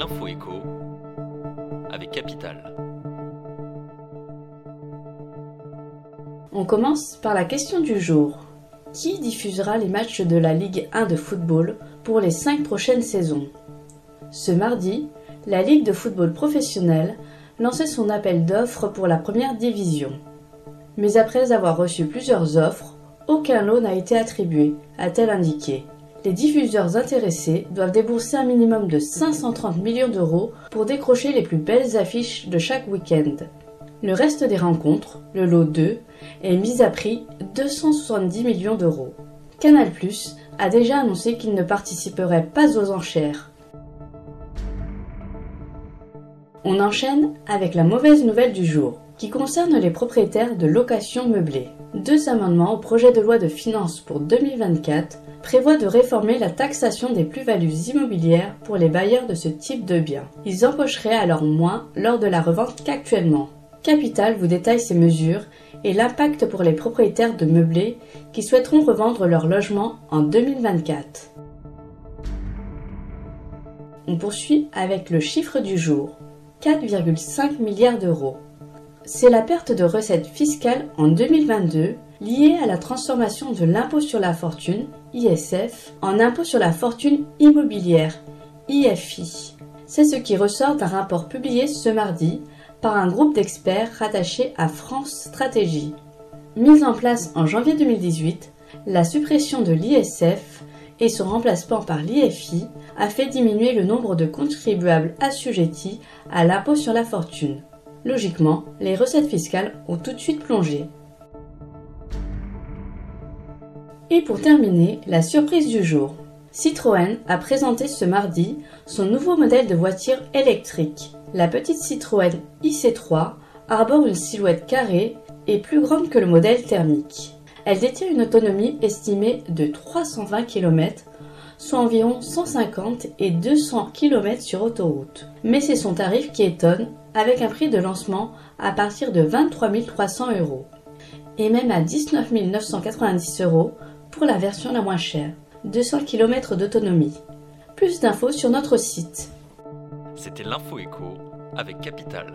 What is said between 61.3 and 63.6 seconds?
moins lors de la revente qu'actuellement.